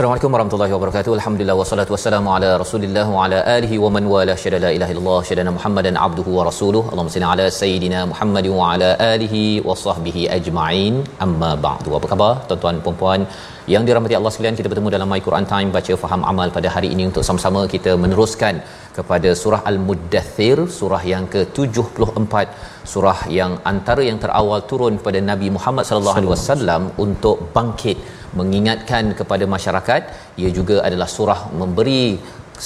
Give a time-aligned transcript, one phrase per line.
[0.00, 1.12] Assalamualaikum warahmatullahi wabarakatuh.
[1.16, 5.18] Alhamdulillah wassalatu wassalamu ala Rasulillah wa ala alihi wa man wala syada la ilaha illallah
[5.28, 6.82] syadana Muhammadan abduhu wa rasuluh.
[6.90, 10.94] Allahumma salli ala sayidina Muhammad wa ala alihi wa sahbihi ajma'in.
[11.24, 11.90] Amma ba'du.
[11.98, 13.26] Apa khabar tuan-tuan dan puan-puan
[13.74, 14.56] yang dirahmati Allah sekalian?
[14.60, 17.94] Kita bertemu dalam My Quran Time baca faham amal pada hari ini untuk sama-sama kita
[18.04, 18.62] meneruskan
[18.98, 22.34] kepada surah Al-Muddathir, surah yang ke-74,
[22.94, 27.98] surah yang antara yang terawal turun kepada Nabi Muhammad sallallahu alaihi wasallam untuk bangkit
[28.38, 30.02] mengingatkan kepada masyarakat
[30.42, 32.04] ia juga adalah surah memberi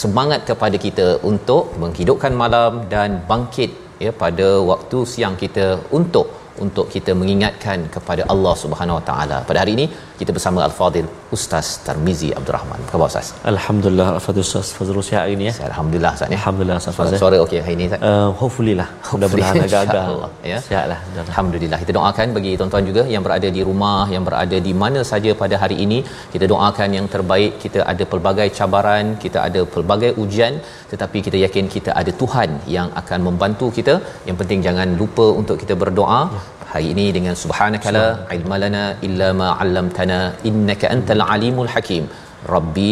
[0.02, 3.70] semangat kepada kita untuk menghidupkan malam dan bangkit
[4.04, 5.66] ya pada waktu siang kita
[5.98, 6.26] untuk
[6.64, 9.38] untuk kita mengingatkan kepada Allah Subhanahu Wa Taala.
[9.48, 9.86] Pada hari ini
[10.20, 12.78] kita bersama Al-Fadil Ustaz Tarmizi Abdul Rahman.
[12.82, 13.28] Apa khabar Ustaz?
[13.52, 15.52] Alhamdulillah Al-Fadil Ustaz Fazrul sihat hari ini ya.
[15.56, 16.38] Saya alhamdulillah Ustaz ya.
[16.38, 17.18] Alhamdulillah Ustaz Fazrul.
[17.22, 18.04] Suara okey hari ini Ustaz.
[18.10, 18.88] Uh, hopefully lah.
[19.12, 20.58] Mudah-mudahan agak-agak InsyaAllah, ya.
[20.68, 20.98] Sihatlah.
[21.24, 25.32] Alhamdulillah kita doakan bagi tuan-tuan juga yang berada di rumah yang berada di mana saja
[25.42, 25.98] pada hari ini
[26.34, 30.54] kita doakan yang terbaik kita ada pelbagai cabaran kita ada pelbagai ujian
[30.92, 33.96] tetapi kita yakin kita ada Tuhan yang akan membantu kita
[34.28, 36.42] yang penting jangan lupa untuk kita berdoa ya.
[36.74, 38.04] Hari ini dengan subhanakala
[38.36, 40.20] ilmalana illa ma 'allamtana
[40.50, 42.04] innaka antal alimul hakim
[42.54, 42.90] Rabbi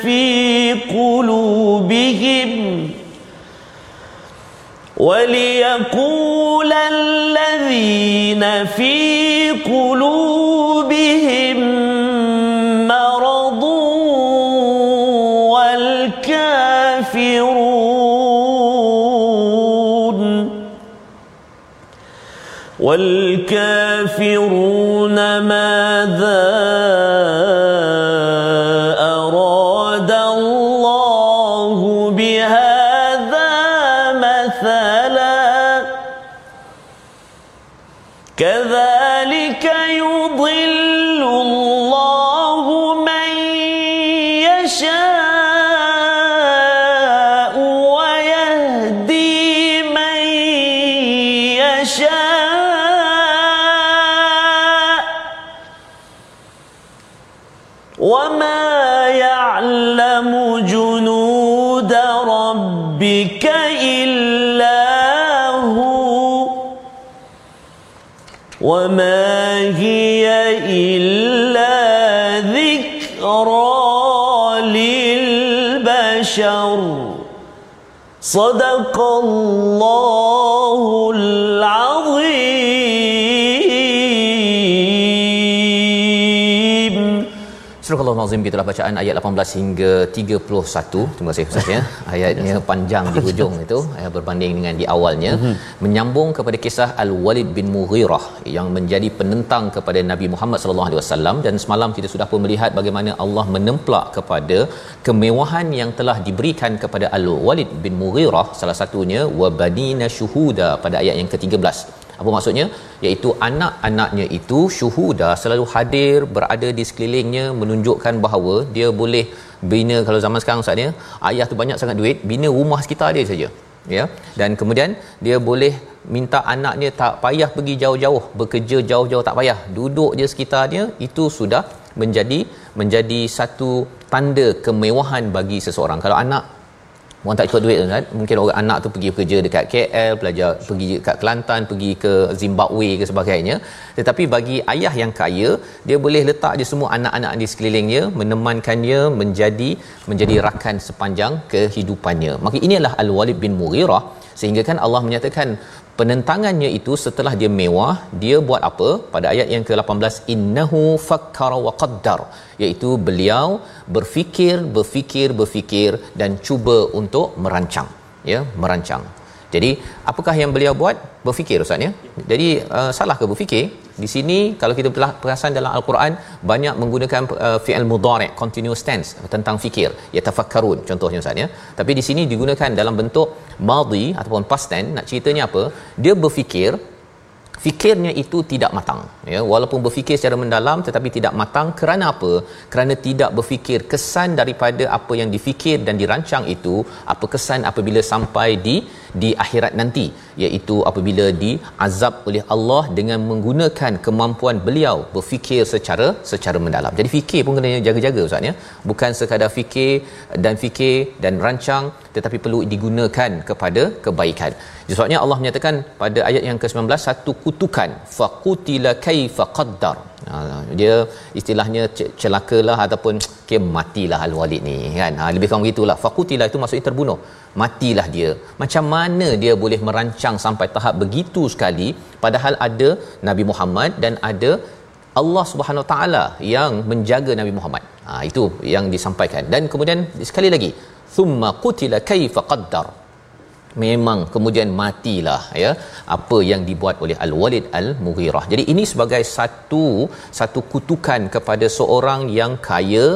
[0.02, 2.50] في قلوبهم
[4.96, 10.50] وليقول الذين في قلوبهم
[12.88, 13.62] مرض
[19.60, 20.50] والكافرون
[23.60, 24.58] والكافرون
[25.38, 26.99] ماذا
[76.39, 76.79] للبشر
[78.21, 81.78] صدق الله العظيم
[88.20, 91.04] Surah Al-Azim gitulah bacaan ayat 18 hingga 31.
[91.16, 91.78] Terima kasih Ustaz ya.
[92.14, 95.54] Ayatnya panjang di hujung itu eh, berbanding dengan di awalnya mm-hmm.
[95.84, 98.24] menyambung kepada kisah Al-Walid bin Mughirah
[98.56, 102.76] yang menjadi penentang kepada Nabi Muhammad sallallahu alaihi wasallam dan semalam kita sudah pun melihat
[102.80, 104.58] bagaimana Allah menemplak kepada
[105.08, 111.16] kemewahan yang telah diberikan kepada Al-Walid bin Mughirah salah satunya wa badina syuhuda pada ayat
[111.22, 112.64] yang ke-13 apa maksudnya?
[113.04, 119.24] Iaitu anak-anaknya itu syuhuda selalu hadir berada di sekelilingnya menunjukkan bahawa dia boleh
[119.72, 119.98] bina.
[120.08, 120.90] Kalau zaman sekarang ustaz ya
[121.30, 123.48] ayah tu banyak sangat duit bina rumah sekitar dia saja
[123.96, 124.04] ya.
[124.40, 124.92] Dan kemudian
[125.26, 125.72] dia boleh
[126.14, 129.58] minta anaknya tak payah pergi jauh-jauh bekerja jauh-jauh tak payah.
[129.78, 131.64] Duduk je sekitarnya itu sudah
[132.00, 132.40] menjadi
[132.80, 133.72] menjadi satu
[134.12, 136.00] tanda kemewahan bagi seseorang.
[136.04, 136.44] Kalau anak
[137.24, 138.04] orang tak cukup duit kan?
[138.18, 142.12] Mungkin orang anak tu pergi kerja dekat KL belajar pergi dekat Kelantan pergi ke
[142.42, 143.56] Zimbabwe ke sebagainya.
[143.98, 145.50] Tetapi bagi ayah yang kaya
[145.88, 149.70] dia boleh letak je semua anak-anak di sekelilingnya menemankannya menjadi
[150.12, 152.34] menjadi rakan sepanjang kehidupannya.
[152.46, 154.02] Maka inilah Al-Walid bin Mughirah.
[154.40, 155.48] Sehingga kan Allah menyatakan
[156.00, 158.90] penentangannya itu setelah dia mewah dia buat apa?
[159.14, 162.20] Pada ayat yang ke-18 innahu fakkara wa qaddar
[162.62, 163.48] iaitu beliau
[163.96, 165.92] berfikir berfikir berfikir
[166.22, 167.88] dan cuba untuk merancang
[168.32, 169.04] ya merancang
[169.54, 169.70] jadi
[170.10, 170.96] apakah yang beliau buat?
[171.26, 171.90] Berfikir ustaz ya.
[172.30, 173.64] Jadi uh, salah ke berfikir?
[174.02, 174.88] Di sini kalau kita
[175.22, 176.12] perasan dalam al-Quran
[176.50, 179.90] banyak menggunakan uh, fi'il mudhari' continuous tense tentang fikir.
[180.16, 181.48] Yatafakkarun contohnya ustaz ya.
[181.80, 183.28] Tapi di sini digunakan dalam bentuk
[183.70, 184.94] madhi ataupun past tense.
[184.96, 185.64] Nak ceritanya apa?
[186.04, 186.72] Dia berfikir
[187.64, 189.00] fikirnya itu tidak matang
[189.32, 189.40] ya.
[189.52, 191.68] Walaupun berfikir secara mendalam tetapi tidak matang.
[191.80, 192.32] Kerana apa?
[192.72, 196.76] Kerana tidak berfikir kesan daripada apa yang difikir dan dirancang itu
[197.14, 198.76] apa kesan apabila sampai di
[199.22, 200.06] di akhirat nanti
[200.44, 206.92] iaitu apabila diazab oleh Allah dengan menggunakan kemampuan beliau berfikir secara secara mendalam.
[207.00, 208.54] Jadi fikir pun kena jaga-jaga ustaz ya.
[208.90, 209.92] Bukan sekadar fikir
[210.44, 211.86] dan fikir dan rancang
[212.16, 214.52] tetapi perlu digunakan kepada kebaikan.
[214.92, 219.96] Sebabnya Allah menyatakan pada ayat yang ke-19 satu kutukan faqutila kaifa qaddar.
[220.30, 220.38] Ha,
[220.78, 220.94] dia
[221.40, 221.82] istilahnya
[222.22, 225.14] celakalah ataupun okay, matilah al-walid ni kan?
[225.20, 225.96] Ha, lebih kurang begitulah.
[226.04, 227.18] Faqutila itu maksudnya terbunuh
[227.62, 228.30] matilah dia.
[228.62, 231.88] Macam mana dia boleh merancang sampai tahap begitu sekali?
[232.24, 232.90] Padahal ada
[233.28, 234.52] Nabi Muhammad dan ada
[235.20, 237.82] Allah Subhanahu taala yang menjaga Nabi Muhammad.
[238.06, 239.44] Ha, itu yang disampaikan.
[239.52, 240.70] Dan kemudian sekali lagi
[241.16, 242.86] thumma qutila kaifa qaddar.
[243.82, 245.72] Memang kemudian matilah ya
[246.16, 248.44] apa yang dibuat oleh Al-Walid Al-Mughirah.
[248.52, 249.84] Jadi ini sebagai satu
[250.38, 253.06] satu kutukan kepada seorang yang kaya,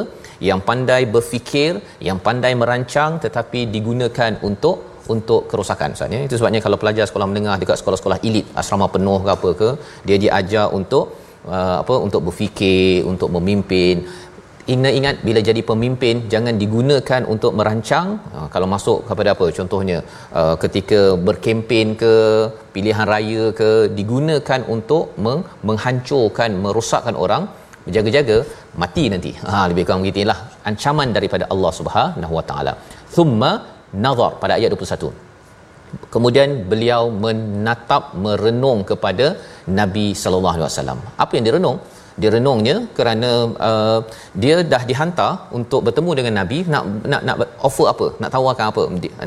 [0.49, 4.77] yang pandai berfikir, yang pandai merancang tetapi digunakan untuk
[5.13, 6.21] untuk kerosakan Ustaz ya.
[6.27, 9.69] Itu sebabnya kalau pelajar sekolah menengah dekat sekolah-sekolah elit, asrama penuh ke apa ke,
[10.07, 11.05] dia diajar untuk
[11.45, 14.05] uh, apa untuk berfikir, untuk memimpin
[14.73, 19.97] Ingat ingat bila jadi pemimpin jangan digunakan untuk merancang uh, kalau masuk kepada apa contohnya
[20.39, 22.13] uh, ketika berkempen ke
[22.75, 27.45] pilihan raya ke digunakan untuk meng- menghancurkan merosakkan orang
[27.85, 28.37] berjaga-jaga
[28.83, 29.31] mati nanti.
[29.51, 30.39] Ha lebih kurang begitulah
[30.71, 32.73] ancaman daripada Allah Subhanahu Wa Taala.
[33.15, 33.51] Thumma
[34.05, 35.25] nazar pada ayat 21
[36.13, 39.27] kemudian beliau menatap merenung kepada
[39.79, 40.99] Nabi sallallahu alaihi wasallam.
[41.23, 41.77] Apa yang direnung
[42.21, 43.29] dia renungnya kerana
[43.69, 43.99] uh,
[44.43, 46.59] dia dah dihantar untuk bertemu dengan nabi.
[46.73, 48.07] Nak nak nak offer apa?
[48.21, 48.83] Nak tawarkan apa?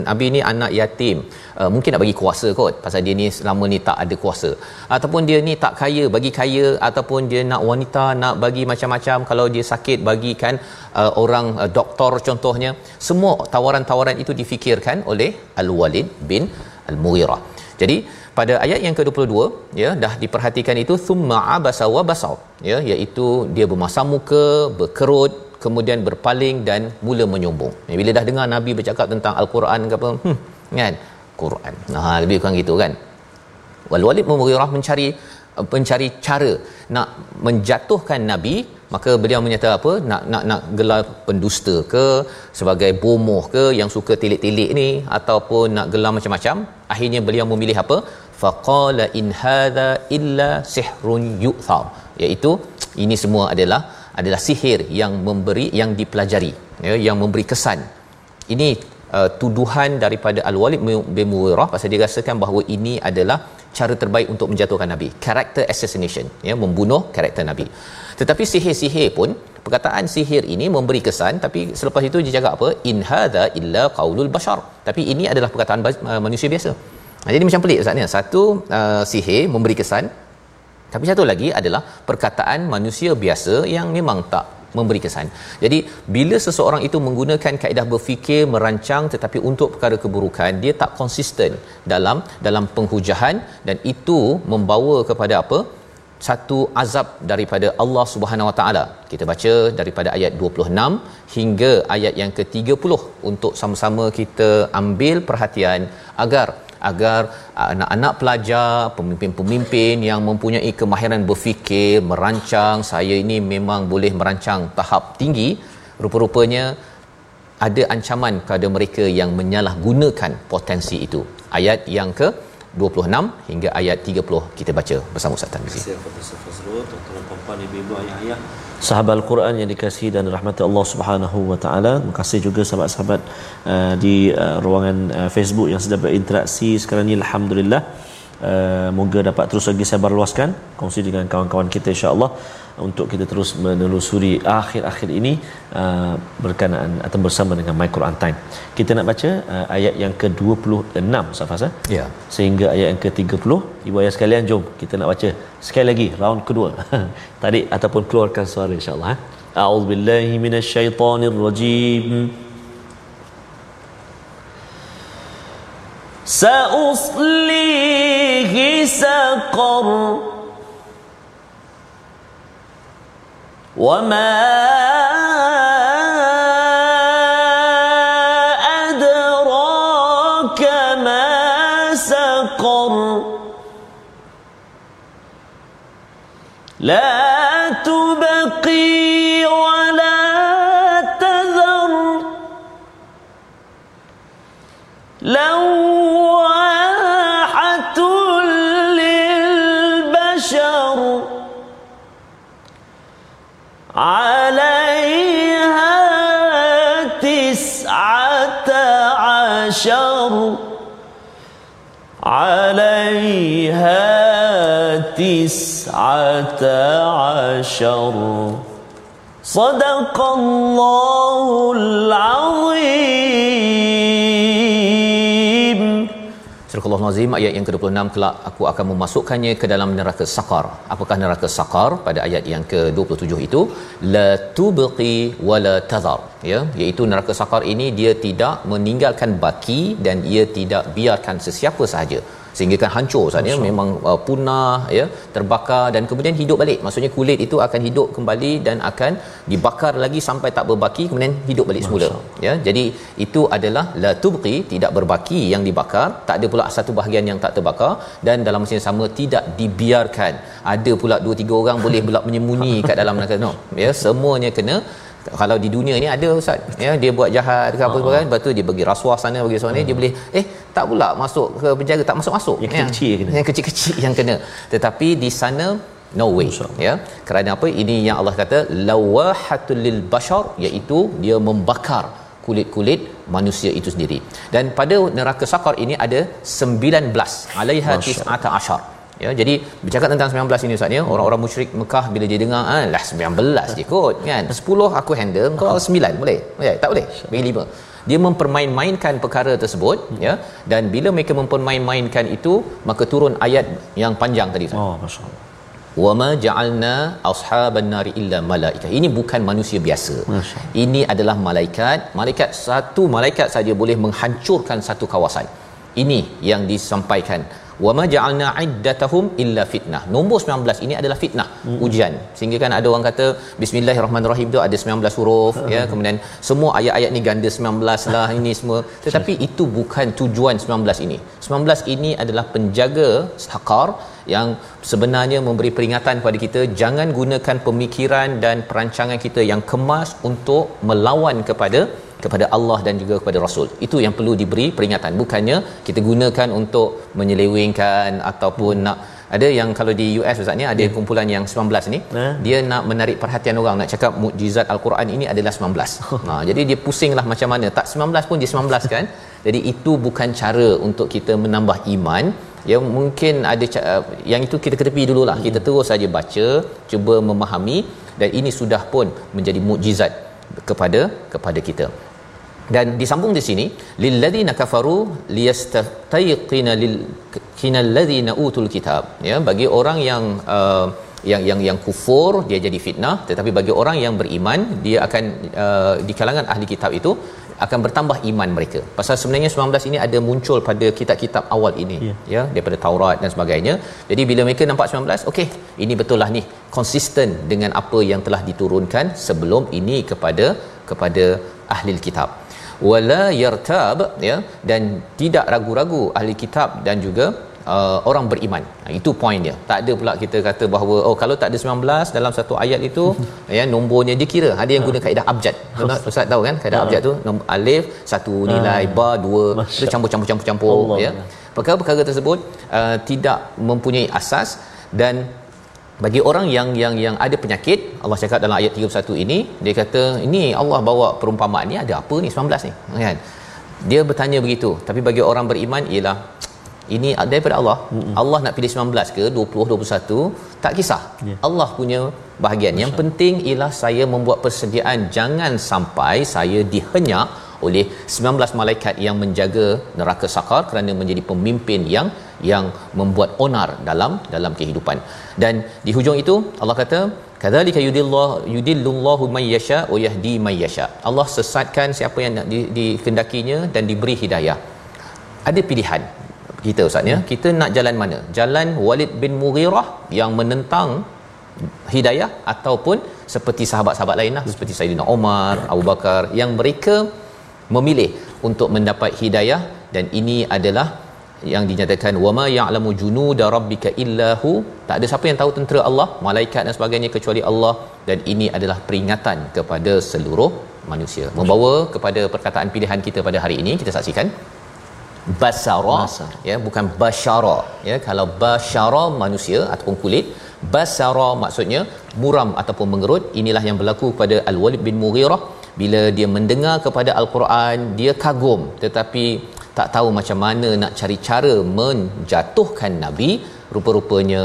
[0.08, 1.18] Nabi ni anak yatim.
[1.60, 4.50] Uh, mungkin nak bagi kuasa kot pasal dia ni selama ni tak ada kuasa.
[4.96, 9.28] Ataupun dia ni tak kaya bagi kaya ataupun dia nak wanita nak bagi macam-macam.
[9.30, 10.56] Kalau dia sakit bagikan
[11.00, 12.72] uh, orang uh, doktor contohnya.
[13.08, 15.30] Semua tawaran-tawaran itu difikirkan oleh
[15.62, 16.44] al-Walid bin
[16.90, 17.40] al-Mughirah.
[17.80, 17.96] Jadi
[18.38, 19.34] pada ayat yang ke-22
[19.82, 22.36] ya dah diperhatikan itu thumma abasa wa basar
[22.70, 23.26] ya iaitu
[23.56, 24.44] dia bermasam muka
[24.80, 25.32] berkerut
[25.64, 30.10] kemudian berpaling dan mula menyombong ya, bila dah dengar nabi bercakap tentang al-Quran ke apa
[30.26, 30.38] hmm
[30.80, 30.94] kan?
[31.42, 31.74] Quran.
[31.94, 32.92] Nah lebih kurang gitu kan?
[33.90, 35.06] Wal walid mughirah mencari
[35.74, 36.50] mencari cara
[36.94, 37.08] nak
[37.46, 38.54] menjatuhkan nabi
[38.94, 39.92] maka beliau menyatakan apa?
[40.10, 42.06] Nak nak nak gelar pendusta ke
[42.58, 46.56] sebagai bomoh ke yang suka tilik-tilik ni ataupun nak gelar macam-macam.
[46.94, 47.96] Akhirnya beliau memilih apa
[48.42, 51.84] faqala in hadha illa sihrun yu'thar.
[52.24, 52.52] Iaitu
[53.04, 53.80] ini semua adalah
[54.20, 56.52] adalah sihir yang memberi yang dipelajari
[56.86, 57.80] ya yang memberi kesan.
[58.54, 58.68] Ini
[59.16, 60.82] uh, tuduhan daripada al-Walid
[61.16, 63.38] bin Mughirah pasal dia rasakan bahawa ini adalah
[63.78, 65.08] cara terbaik untuk menjatuhkan nabi.
[65.26, 67.66] Character assassination ya membunuh karakter nabi.
[68.20, 69.30] Tetapi sihir-sihir pun
[69.64, 72.68] perkataan sihir ini memberi kesan tapi selepas itu dia cakap apa?
[72.90, 74.58] In hadha illa qaulul bashar.
[74.88, 76.72] Tapi ini adalah perkataan uh, manusia biasa
[77.26, 78.04] Jadi macam pelik ustaz ni.
[78.16, 78.42] Satu
[78.78, 80.06] uh, sihir memberi kesan.
[80.92, 84.46] Tapi satu lagi adalah perkataan manusia biasa yang memang tak
[84.76, 85.26] memberi kesan.
[85.64, 85.78] Jadi
[86.16, 91.52] bila seseorang itu menggunakan kaedah berfikir merancang tetapi untuk perkara keburukan dia tak konsisten
[91.92, 93.36] dalam dalam penghujahan
[93.68, 94.20] dan itu
[94.52, 95.60] membawa kepada apa?
[96.26, 98.84] satu azab daripada Allah Subhanahu Wa Taala.
[99.10, 102.92] Kita baca daripada ayat 26 hingga ayat yang ke-30
[103.30, 104.48] untuk sama-sama kita
[104.80, 105.82] ambil perhatian
[106.24, 106.46] agar
[106.90, 107.20] agar
[107.54, 115.58] anak-anak pelajar pemimpin-pemimpin yang mempunyai kemahiran berfikir merancang saya ini memang boleh merancang tahap tinggi.
[115.98, 116.64] Rupa-rupanya
[117.66, 121.20] ada ancaman kepada mereka yang menyalahgunakan potensi itu.
[121.50, 122.28] Ayat yang ke
[122.78, 125.80] 26 hingga ayat 30 kita baca bersama Ustaz Tarmizi.
[125.82, 128.38] Terima kasih Fazrul, tuan-tuan puan ibu-ibu ayah-ayah.
[128.88, 131.92] Sahabat Al-Quran yang dikasihi dan rahmati Allah Subhanahu wa taala.
[132.00, 133.20] Terima kasih juga sahabat-sahabat
[133.72, 137.16] uh, di uh, ruangan uh, Facebook yang sedang berinteraksi sekarang ni.
[137.22, 137.82] Alhamdulillah.
[138.38, 142.30] Uh, moga dapat terus lagi saya luaskan kongsi dengan kawan-kawan kita insya-Allah
[142.86, 145.32] untuk kita terus menelusuri akhir-akhir ini
[145.80, 148.36] uh, berkenaan atau bersama dengan My Quran Time.
[148.78, 151.72] Kita nak baca uh, ayat yang ke-26 Safas eh?
[151.96, 152.06] Ya.
[152.36, 153.52] Sehingga ayat yang ke-30.
[153.88, 155.28] Ibu ayah sekalian jom kita nak baca
[155.68, 156.70] sekali lagi round kedua.
[157.44, 159.20] Tadi ataupun keluarkan suara insya-Allah eh.
[159.64, 162.06] A'udzubillahi minasyaitonirrajim.
[166.40, 167.84] Sa'uslihi
[169.02, 169.86] saqar.
[173.77, 174.86] وما
[212.47, 214.07] عليها
[215.19, 216.63] تسعة
[217.19, 218.15] عشر
[219.43, 223.23] صدق الله العظيم
[226.73, 230.65] Surah Allah Nazim ayat yang ke-26 kelak aku akan memasukkannya ke dalam neraka sakar.
[230.93, 233.61] Apakah neraka sakar pada ayat yang ke-27 itu?
[234.13, 235.13] La tubqi
[235.49, 236.21] wala tadhar.
[236.51, 242.21] Ya, iaitu neraka sakar ini dia tidak meninggalkan baki dan ia tidak biarkan sesiapa sahaja
[242.56, 245.04] sehingga kan hancur saatnya memang uh, punah ya
[245.36, 246.78] terbakar dan kemudian hidup balik.
[246.86, 249.12] Maksudnya kulit itu akan hidup kembali dan akan
[249.52, 252.10] dibakar lagi sampai tak berbaki kemudian hidup balik semula.
[252.46, 252.84] Ya jadi
[253.26, 256.08] itu adalah la tubqi tidak berbaki yang dibakar.
[256.28, 257.92] Tak ada pula satu bahagian yang tak terbakar.
[258.26, 260.32] Dan dalam masa yang sama tidak dibiarkan.
[260.74, 263.38] Ada pula dua tiga orang boleh pula menyembunyi kat dalam neraka.
[263.44, 263.52] No.
[263.82, 264.76] Ya semuanya kena
[265.40, 268.52] kalau di dunia ni ada ustaz ya dia buat jahat ke apa kan lepas tu
[268.56, 270.44] dia bagi rasuah sana bagi sana dia boleh eh
[270.76, 273.32] tak pula masuk ke penjara tak masuk-masuk Yang kecil-kecil kena.
[273.36, 274.36] yang kecil-kecil yang kena.
[274.72, 275.66] Tetapi di sana
[276.18, 276.48] no way
[276.86, 276.92] ya.
[277.28, 277.66] Kerana apa?
[277.82, 278.58] Ini yang Allah kata
[278.90, 282.04] lawahatul lil bashar iaitu dia membakar
[282.46, 283.00] kulit-kulit
[283.36, 284.18] manusia itu sendiri.
[284.54, 286.20] Dan pada neraka sakar ini ada
[286.52, 287.12] 19
[287.62, 288.80] alaiha tis'ata ashar
[289.24, 289.54] Ya, jadi
[289.84, 293.76] bercakap tentang 19 ini Ustaz ya, orang-orang musyrik Mekah bila dia dengar ah lah 19
[293.78, 294.44] je kot kan.
[294.58, 296.38] 10 aku handle, kau 9 boleh?
[296.58, 296.74] Boleh?
[296.82, 297.04] Tak boleh.
[297.30, 297.66] Bagi 5.
[298.08, 300.32] Dia mempermain-mainkan perkara tersebut ya
[300.70, 302.54] dan bila mereka mempermain-mainkan itu
[302.88, 303.66] maka turun ayat
[304.02, 304.80] yang panjang tadi Ustaz.
[304.84, 305.44] Oh, masya-Allah.
[306.04, 306.94] Wama ja'alna
[307.30, 308.86] ashaban nari illa malaika.
[308.98, 310.16] Ini bukan manusia biasa.
[310.34, 312.14] Masya Ini adalah malaikat.
[312.20, 315.48] Malaikat satu malaikat saja boleh menghancurkan satu kawasan.
[316.02, 317.42] Ini yang disampaikan
[317.86, 320.02] wama ja'alna iddatahum illa fitnah.
[320.14, 321.78] Nombor 19 ini adalah fitnah hmm.
[321.86, 322.14] ujian.
[322.38, 323.26] Sehingga kan ada orang kata
[323.62, 325.70] bismillahirrahmanirrahim tu ada 19 huruf hmm.
[325.74, 325.82] ya.
[325.90, 326.18] Kemudian
[326.50, 328.80] semua ayat-ayat ni ganda 19 lah ini semua.
[329.06, 331.18] Tetapi itu bukan tujuan 19 ini.
[331.48, 333.10] 19 ini adalah penjaga
[333.46, 333.88] sakar
[334.34, 334.48] yang
[334.90, 341.38] sebenarnya memberi peringatan kepada kita jangan gunakan pemikiran dan perancangan kita yang kemas untuk melawan
[341.50, 341.80] kepada
[342.24, 343.66] kepada Allah dan juga kepada Rasul.
[343.86, 345.12] Itu yang perlu diberi peringatan.
[345.22, 346.88] Bukannya kita gunakan untuk
[347.20, 348.98] menyelewengkan ataupun nak
[349.36, 350.92] ada yang kalau di US Ustaz ni ada yeah.
[350.94, 352.32] kumpulan yang 19 ni yeah.
[352.44, 355.68] dia nak menarik perhatian orang nak cakap mukjizat al-Quran ini adalah 19.
[356.28, 359.04] ha jadi dia pusinglah macam mana tak 19 pun dia 19 kan.
[359.46, 362.24] jadi itu bukan cara untuk kita menambah iman
[362.70, 363.66] yang mungkin ada
[364.32, 365.36] yang itu kita ketepi dululah.
[365.38, 365.46] Hmm.
[365.46, 366.46] Kita terus saja baca,
[366.90, 367.78] cuba memahami
[368.20, 370.12] dan ini sudah pun menjadi mukjizat
[370.68, 371.00] kepada
[371.32, 371.86] kepada kita
[372.74, 373.66] dan disambung di sini
[374.04, 374.96] lilladzina kafaru
[375.36, 376.96] liyastayqina lil
[377.60, 377.98] kinal
[378.46, 380.24] utul kitab ya bagi orang yang
[380.56, 380.86] uh,
[381.30, 385.24] yang yang yang kufur dia jadi fitnah tetapi bagi orang yang beriman dia akan
[385.64, 387.12] uh, di kalangan ahli kitab itu
[387.64, 388.80] akan bertambah iman mereka.
[388.98, 392.18] Pasal sebenarnya 19 ini ada muncul pada kitab-kitab awal ini yeah.
[392.34, 393.74] ya daripada Taurat dan sebagainya.
[394.10, 395.46] Jadi bila mereka nampak 19, okey,
[395.84, 396.42] ini betul lah ni
[396.76, 400.48] konsisten dengan apa yang telah diturunkan sebelum ini kepada
[400.90, 401.24] kepada
[401.74, 402.28] ahli kitab
[402.90, 404.36] wala yartab ya
[404.70, 404.82] dan
[405.20, 407.26] tidak ragu-ragu ahli kitab dan juga
[407.74, 408.62] uh, orang beriman.
[408.84, 409.54] Nah, itu poin dia.
[409.70, 413.04] Tak ada pula kita kata bahawa oh kalau tak ada 19 dalam satu ayat itu
[413.58, 414.50] ya nombornya dia kira.
[414.62, 415.56] Ada yang guna kaedah abjad.
[415.78, 419.44] Ustaz, Ustaz tahu kan kaedah abjad tu nombor alif satu nilai ba dua
[419.80, 421.12] dia campur-campur-campur ya.
[421.58, 422.38] Perkara-perkara tersebut
[422.78, 423.38] uh, tidak
[423.70, 424.48] mempunyai asas
[425.00, 425.14] dan
[426.04, 430.02] bagi orang yang yang yang ada penyakit Allah cakap dalam ayat 31 ini dia kata
[430.26, 432.28] ini Allah bawa perumpamaan ni ada apa ni?
[432.34, 432.72] 19 ni.
[433.06, 433.16] Kan?
[433.90, 434.70] Dia bertanya begitu.
[434.88, 436.16] Tapi bagi orang beriman ialah
[436.96, 437.76] ini daripada Allah.
[437.94, 438.14] Mm-hmm.
[438.20, 441.02] Allah nak pilih 19 ke 20 21 tak kisah.
[441.28, 441.38] Yeah.
[441.48, 442.00] Allah punya
[442.44, 442.74] bahagian.
[442.74, 442.82] Masya.
[442.82, 445.10] yang penting ialah saya membuat persediaan.
[445.18, 447.26] Jangan sampai saya dihenyak
[447.66, 447.84] oleh
[448.18, 449.66] 19 malaikat yang menjaga
[450.00, 452.08] neraka sakar kerana menjadi pemimpin yang
[452.50, 452.64] yang
[453.00, 454.98] membuat onar dalam dalam kehidupan.
[455.42, 455.54] Dan
[455.86, 457.00] di hujung itu Allah kata
[457.42, 460.86] kadzalika yudillahu yudillullahu may yasha wa yahdi may yasha.
[461.10, 462.34] Allah sesatkan siapa yang
[462.78, 464.58] dikendakinya dan diberi hidayah.
[465.50, 466.02] Ada pilihan
[466.66, 467.16] kita ustaz ya?
[467.18, 467.26] Hmm.
[467.30, 468.18] kita nak jalan mana?
[468.38, 469.86] Jalan Walid bin Mughirah
[470.20, 470.90] yang menentang
[471.94, 472.96] hidayah ataupun
[473.34, 476.96] seperti sahabat-sahabat lainlah seperti Saidina Umar Abu Bakar yang mereka
[477.76, 478.10] memilih
[478.48, 479.60] untuk mendapat hidayah
[479.94, 480.86] dan ini adalah
[481.52, 484.52] yang dinyatakan wama ya'lamu junuda rabbika illahu.
[484.88, 487.74] Tak ada siapa yang tahu tentera Allah malaikat dan sebagainya kecuali Allah.
[488.08, 490.50] Dan ini adalah peringatan kepada seluruh
[490.92, 491.26] manusia.
[491.38, 494.28] Membawa kepada perkataan pilihan kita pada hari ini kita saksikan.
[495.40, 496.30] Basara Basar.
[496.48, 497.56] ya bukan basyara
[497.88, 497.96] ya.
[498.06, 500.26] Kalau basyara manusia ataupun kulit
[500.74, 501.80] basara maksudnya
[502.22, 505.40] muram ataupun mengerut inilah yang berlaku pada al-Walid bin Mughirah
[505.80, 508.62] bila dia mendengar kepada al-Quran dia kagum.
[508.84, 509.24] Tetapi
[509.78, 513.30] tak tahu macam mana nak cari cara menjatuhkan nabi.
[513.74, 514.42] Rupa-rupanya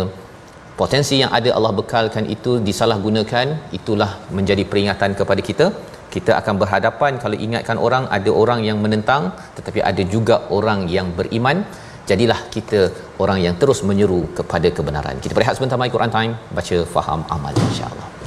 [0.81, 3.47] potensi yang ada Allah bekalkan itu disalahgunakan.
[3.79, 5.67] Itulah menjadi peringatan kepada kita.
[6.15, 9.23] Kita akan berhadapan kalau ingatkan orang ada orang yang menentang
[9.57, 11.59] tetapi ada juga orang yang beriman.
[12.09, 12.79] Jadilah kita
[13.23, 15.17] orang yang terus menyeru kepada kebenaran.
[15.23, 16.35] Kita berehat sebentar mai Quran time.
[16.57, 18.22] Baca faham amal insyaallah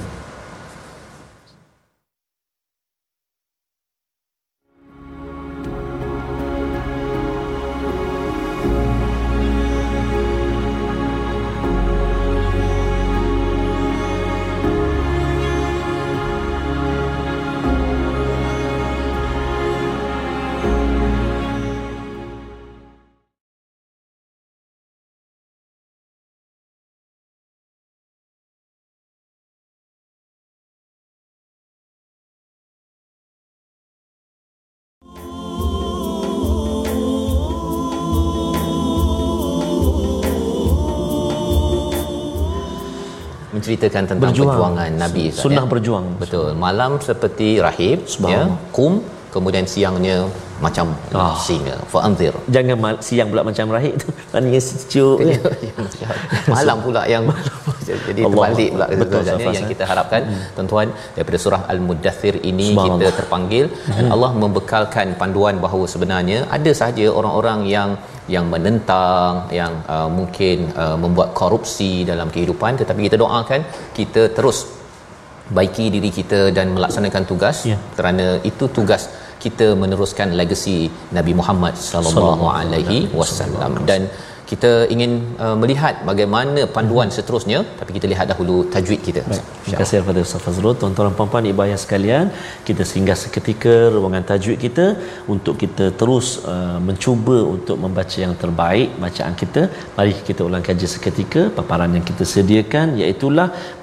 [43.66, 44.48] menceritakan tentang Berjuang.
[44.54, 45.70] perjuangan Nabi sunnah ya?
[45.72, 46.06] berjuang.
[46.22, 46.48] Betul.
[46.66, 47.98] Malam seperti rahib
[48.32, 48.42] ya
[48.76, 48.92] kum
[49.34, 50.16] kemudian siangnya
[50.64, 51.34] macam oh.
[51.46, 51.76] singa.
[51.92, 54.08] Fa anzir jangan mal- siang pula macam rahib tu.
[54.32, 55.38] Maknanya sejuk ya.
[56.54, 57.24] malam pula yang
[57.86, 60.22] jadi terbalik pula betul yang, yang kita harapkan.
[60.30, 60.44] Hmm.
[60.56, 63.66] tuan-tuan daripada surah al-mudathir ini kita terpanggil.
[63.68, 63.96] Hmm.
[63.98, 67.90] dan Allah membekalkan panduan bahawa sebenarnya ada sahaja orang-orang yang
[68.34, 73.60] yang menentang yang uh, mungkin uh, membuat korupsi dalam kehidupan tetapi kita doakan
[73.98, 74.58] kita terus
[75.56, 77.78] baiki diri kita dan melaksanakan tugas ya.
[77.98, 79.02] kerana itu tugas
[79.44, 80.78] kita meneruskan legasi
[81.16, 84.10] Nabi Muhammad sallallahu alaihi wasallam dan
[84.50, 85.12] kita ingin
[85.44, 89.22] uh, melihat bagaimana panduan seterusnya tapi kita lihat dahulu tajwid kita.
[89.30, 89.44] Baik.
[89.64, 90.74] Terima kasih kepada Ustaz Fazrul.
[90.80, 92.26] Tuan-tuan dan puan-puan ibu ayah sekalian,
[92.68, 94.86] kita singgah seketika ruangan tajwid kita
[95.34, 99.62] untuk kita terus uh, mencuba untuk membaca yang terbaik bacaan kita.
[99.98, 103.28] Mari kita ulang kaji seketika paparan yang kita sediakan iaitu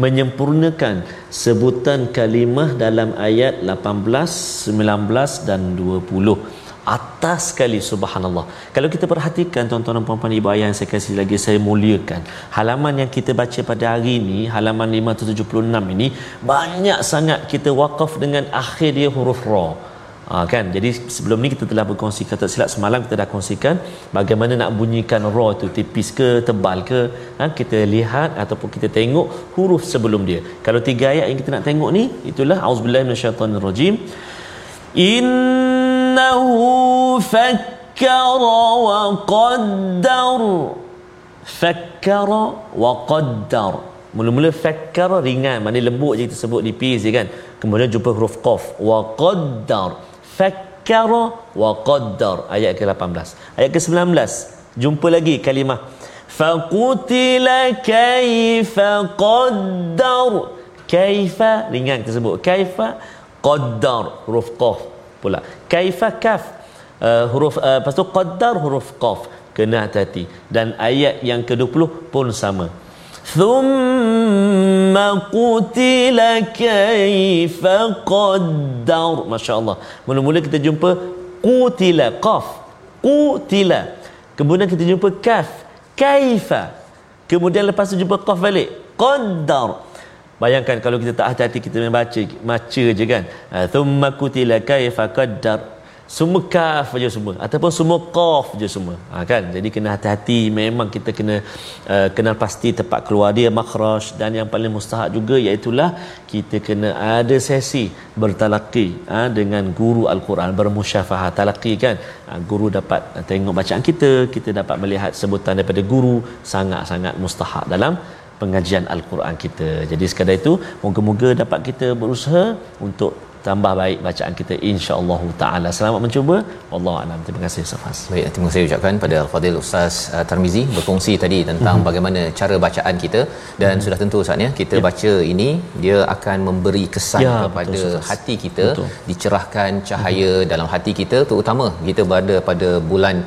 [0.03, 0.95] menyempurnakan
[1.43, 8.45] sebutan kalimah dalam ayat 18, 19 dan 20 atas sekali subhanallah.
[8.75, 12.21] Kalau kita perhatikan tuan-tuan dan puan-puan ibu ayah yang saya kasih lagi saya muliakan.
[12.57, 16.07] Halaman yang kita baca pada hari ini halaman 576 ini
[16.53, 19.67] banyak sangat kita wakaf dengan akhir dia huruf ra.
[20.23, 20.65] Ha, kan?
[20.75, 23.75] Jadi sebelum ni kita telah berkongsi kata silap semalam kita dah kongsikan
[24.17, 27.01] bagaimana nak bunyikan ra tu tipis ke tebal ke.
[27.39, 30.39] Ha, kita lihat ataupun kita tengok huruf sebelum dia.
[30.67, 33.95] Kalau tiga ayat yang kita nak tengok ni itulah auzubillahi minasyaitonirrajim.
[34.93, 35.25] In
[36.12, 36.44] إنه
[37.18, 38.40] فكر
[38.88, 40.40] وقدر
[41.60, 42.30] فكر
[42.76, 43.74] وقدر
[44.08, 47.28] Mula-mula fakkar ringan, mana lembut je kita sebut di P je kan.
[47.60, 48.80] Kemudian jumpa huruf qaf.
[48.80, 50.00] Wa qaddar.
[50.24, 52.48] Fakkara wa qaddar.
[52.48, 53.28] Ayat ke-18.
[53.60, 54.16] Ayat ke-19.
[54.80, 55.92] Jumpa lagi kalimah.
[56.24, 60.32] Faqutila kaifa qaddar.
[60.88, 62.40] Kaifa ringan kita sebut.
[62.40, 62.96] Kaifa
[63.44, 64.24] qaddar.
[64.24, 64.91] Huruf qaf
[65.23, 65.39] pula.
[65.71, 66.43] Kaifa kaf?
[67.03, 70.23] Uh, huruf uh, lepas tu qaddar huruf qaf kena hati-hati.
[70.51, 72.67] Dan ayat yang ke-20 pun sama.
[73.23, 79.15] Thumma qutila kaifa qaddar.
[79.31, 79.79] masya-Allah.
[80.03, 80.89] Mula-mula kita jumpa
[81.39, 82.45] qutila qaf.
[82.99, 83.95] Qutila.
[84.35, 85.47] Kemudian kita jumpa kaf.
[85.95, 86.75] Kaifa.
[87.31, 88.67] Kemudian lepas tu jumpa qaf balik.
[88.99, 89.92] Qaddar
[90.43, 93.23] bayangkan kalau kita tak hati-hati kita membaca baca je kan?
[93.53, 95.59] Ha, thumma qutila kaifa qaddar.
[96.15, 98.95] Semua kaf je semua ataupun semua qaf je semua.
[99.11, 99.43] Ha, kan?
[99.55, 100.39] Jadi kena hati-hati.
[100.57, 101.35] Memang kita kena
[101.93, 104.05] uh, kenal pasti tempat keluar dia makhraj.
[104.19, 105.71] Dan yang paling mustahak juga iaitu
[106.31, 107.85] kita kena ada sesi
[108.21, 111.95] bertalaqi ha, dengan guru al-Quran bermusyafahah talaqi kan?
[112.27, 116.17] Ha, guru dapat tengok bacaan kita kita dapat melihat sebutan daripada guru.
[116.53, 117.95] Sangat-sangat mustahak dalam
[118.43, 119.69] pengajian al-Quran kita.
[119.91, 122.47] Jadi sekadar itu moga-moga dapat kita berusaha
[122.87, 123.13] untuk
[123.47, 125.69] tambah baik bacaan kita insya-Allah taala.
[125.77, 126.35] Selamat mencuba.
[126.71, 127.19] Wallahu a'lam.
[127.27, 127.99] Terima kasih Ustaz.
[128.11, 131.87] Baik, terima kasih ucapkan pada Al-Fadil Ustaz uh, Tarmizi berkongsi tadi tentang mm-hmm.
[131.89, 133.83] bagaimana cara bacaan kita dan mm-hmm.
[133.85, 134.83] sudah tentu Ustaz ya, kita ya.
[134.87, 135.49] baca ini
[135.85, 138.89] dia akan memberi kesan ya, kepada betul, hati kita, betul.
[139.11, 140.51] dicerahkan cahaya mm-hmm.
[140.53, 143.17] dalam hati kita terutama kita berada pada bulan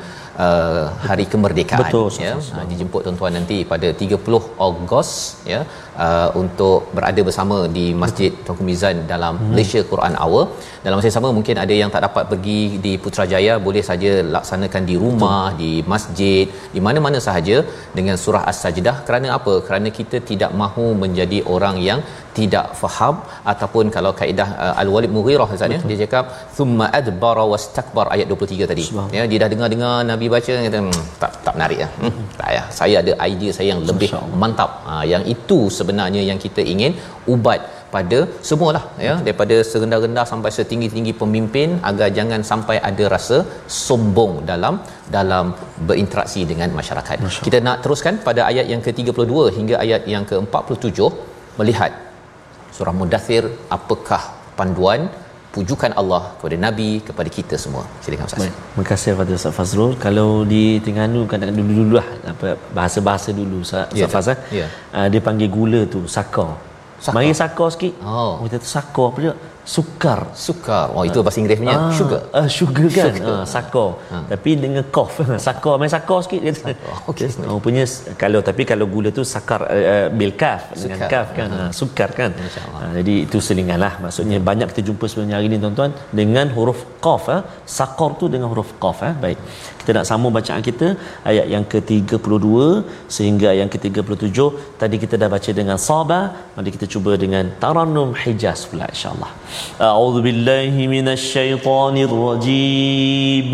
[0.45, 2.33] uh, hari kemerdekaan Betul, ya.
[2.57, 5.09] Uh, dijemput tuan-tuan nanti pada 30 Ogos
[5.51, 5.59] ya
[6.05, 9.49] uh, untuk berada bersama di Masjid Tunku Mizan dalam hmm.
[9.51, 10.43] Malaysia Quran Hour.
[10.85, 14.83] Dalam masa yang sama mungkin ada yang tak dapat pergi di Putrajaya boleh saja laksanakan
[14.89, 15.59] di rumah Betul.
[15.61, 16.43] di masjid
[16.75, 17.57] di mana-mana sahaja
[17.97, 18.95] dengan surah As-Sajdah.
[19.07, 19.55] Kerana apa?
[19.67, 22.01] Kerana kita tidak mahu menjadi orang yang
[22.37, 23.15] tidak faham
[23.51, 26.25] ataupun kalau kaedah uh, Al-Walid Mughirah Ustaz ya dia cakap
[26.57, 28.85] thumma adbara wastakbar ayat 23 tadi.
[29.17, 32.63] Ya dia dah dengar-dengar Nabi baca kata hmm, tak tak menarik ya hmm, tak ya
[32.79, 34.11] saya ada idea saya yang lebih
[34.43, 34.71] mantap.
[34.89, 36.93] Ha, yang itu sebenarnya yang kita ingin
[37.35, 37.61] ubat
[37.95, 38.19] pada
[38.49, 43.37] semualah ya daripada serendah-rendah sampai setinggi-tinggi pemimpin agar jangan sampai ada rasa
[43.85, 44.75] sombong dalam
[45.17, 45.45] dalam
[45.89, 47.17] berinteraksi dengan masyarakat.
[47.47, 50.99] Kita nak teruskan pada ayat yang ke-32 hingga ayat yang ke-47
[51.59, 51.91] melihat
[52.77, 53.43] surah mudathir
[53.77, 54.21] apakah
[54.59, 55.01] panduan
[55.55, 60.29] pujukan Allah kepada nabi kepada kita semua silakan ustaz terima kasih kepada ustaz Fazrul kalau
[60.53, 64.69] di Terengganu kadang dulu-dululah apa bahasa-bahasa dulu ustaz yeah, Faz eh yeah.
[64.97, 66.51] uh, dia panggil gula tu sakar
[67.15, 67.93] Mari sakar sikit.
[68.01, 68.41] Oh.
[68.43, 69.33] Kita tu sakar apa dia?
[69.67, 70.19] Sukar.
[70.45, 70.87] Sukar.
[70.95, 72.21] Oh itu bahasa Inggeris punya ah, sugar.
[72.39, 73.11] Uh, sugar kan.
[73.17, 73.35] Sugar.
[73.35, 73.89] Ah sakar.
[74.15, 74.23] Ah.
[74.31, 75.15] Tapi dengan cough.
[75.47, 76.53] sakar main sakar sikit dia.
[77.11, 77.27] Okey.
[77.51, 77.83] Oh punya
[78.21, 81.49] kalau tapi kalau gula tu sakar uh, bil kaf dengan kaf kan.
[81.51, 81.71] Uh-huh.
[81.79, 82.31] sukar kan.
[82.31, 84.49] Uh, jadi itu selinganlah maksudnya uh-huh.
[84.49, 87.41] banyak kita jumpa sebenarnya hari ni tuan-tuan dengan huruf qaf eh.
[87.77, 89.13] Sakar tu dengan huruf qaf eh.
[89.23, 89.39] Baik
[89.86, 90.88] kita nak sambung bacaan kita
[91.30, 92.48] ayat yang ke-32
[93.16, 94.38] sehingga yang ke-37
[94.80, 96.22] tadi kita dah baca dengan sabar
[96.56, 99.30] mari kita cuba dengan tarannum hijaz pula insyaallah
[99.90, 103.48] a'udzu billahi minasyaitonir rajim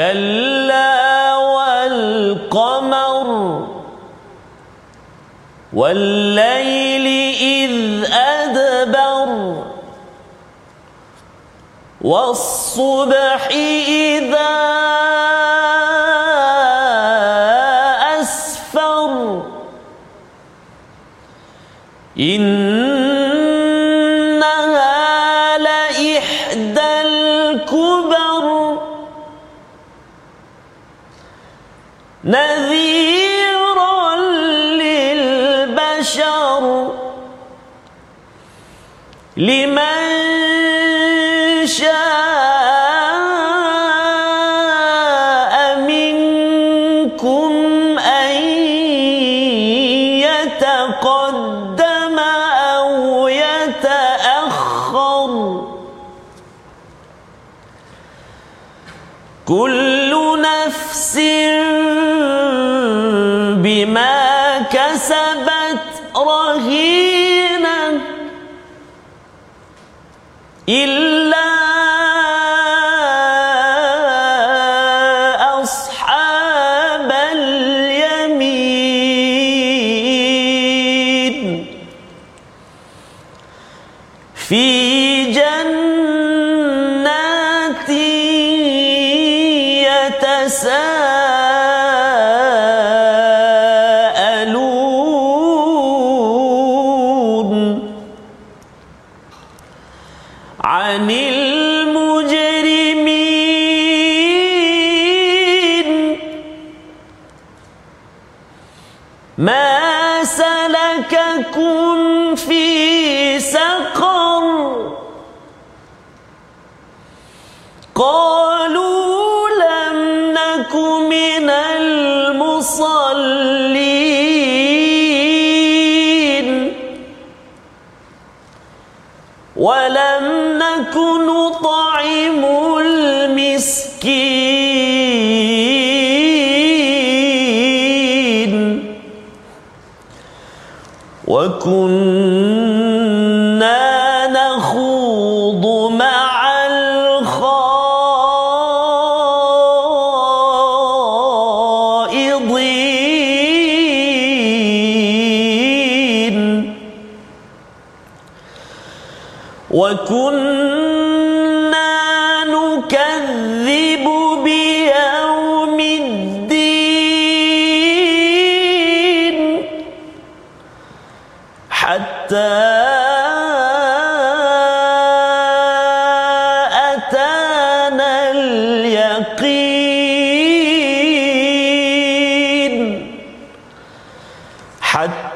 [0.00, 0.92] kalla
[1.56, 2.00] wal
[2.58, 3.26] qamar
[5.76, 7.06] والليل
[7.42, 7.74] إذ
[8.12, 9.69] أدبر
[12.01, 14.51] والصبح إذا
[18.21, 19.41] أسفر
[22.19, 22.70] إنها
[141.60, 141.99] وكنا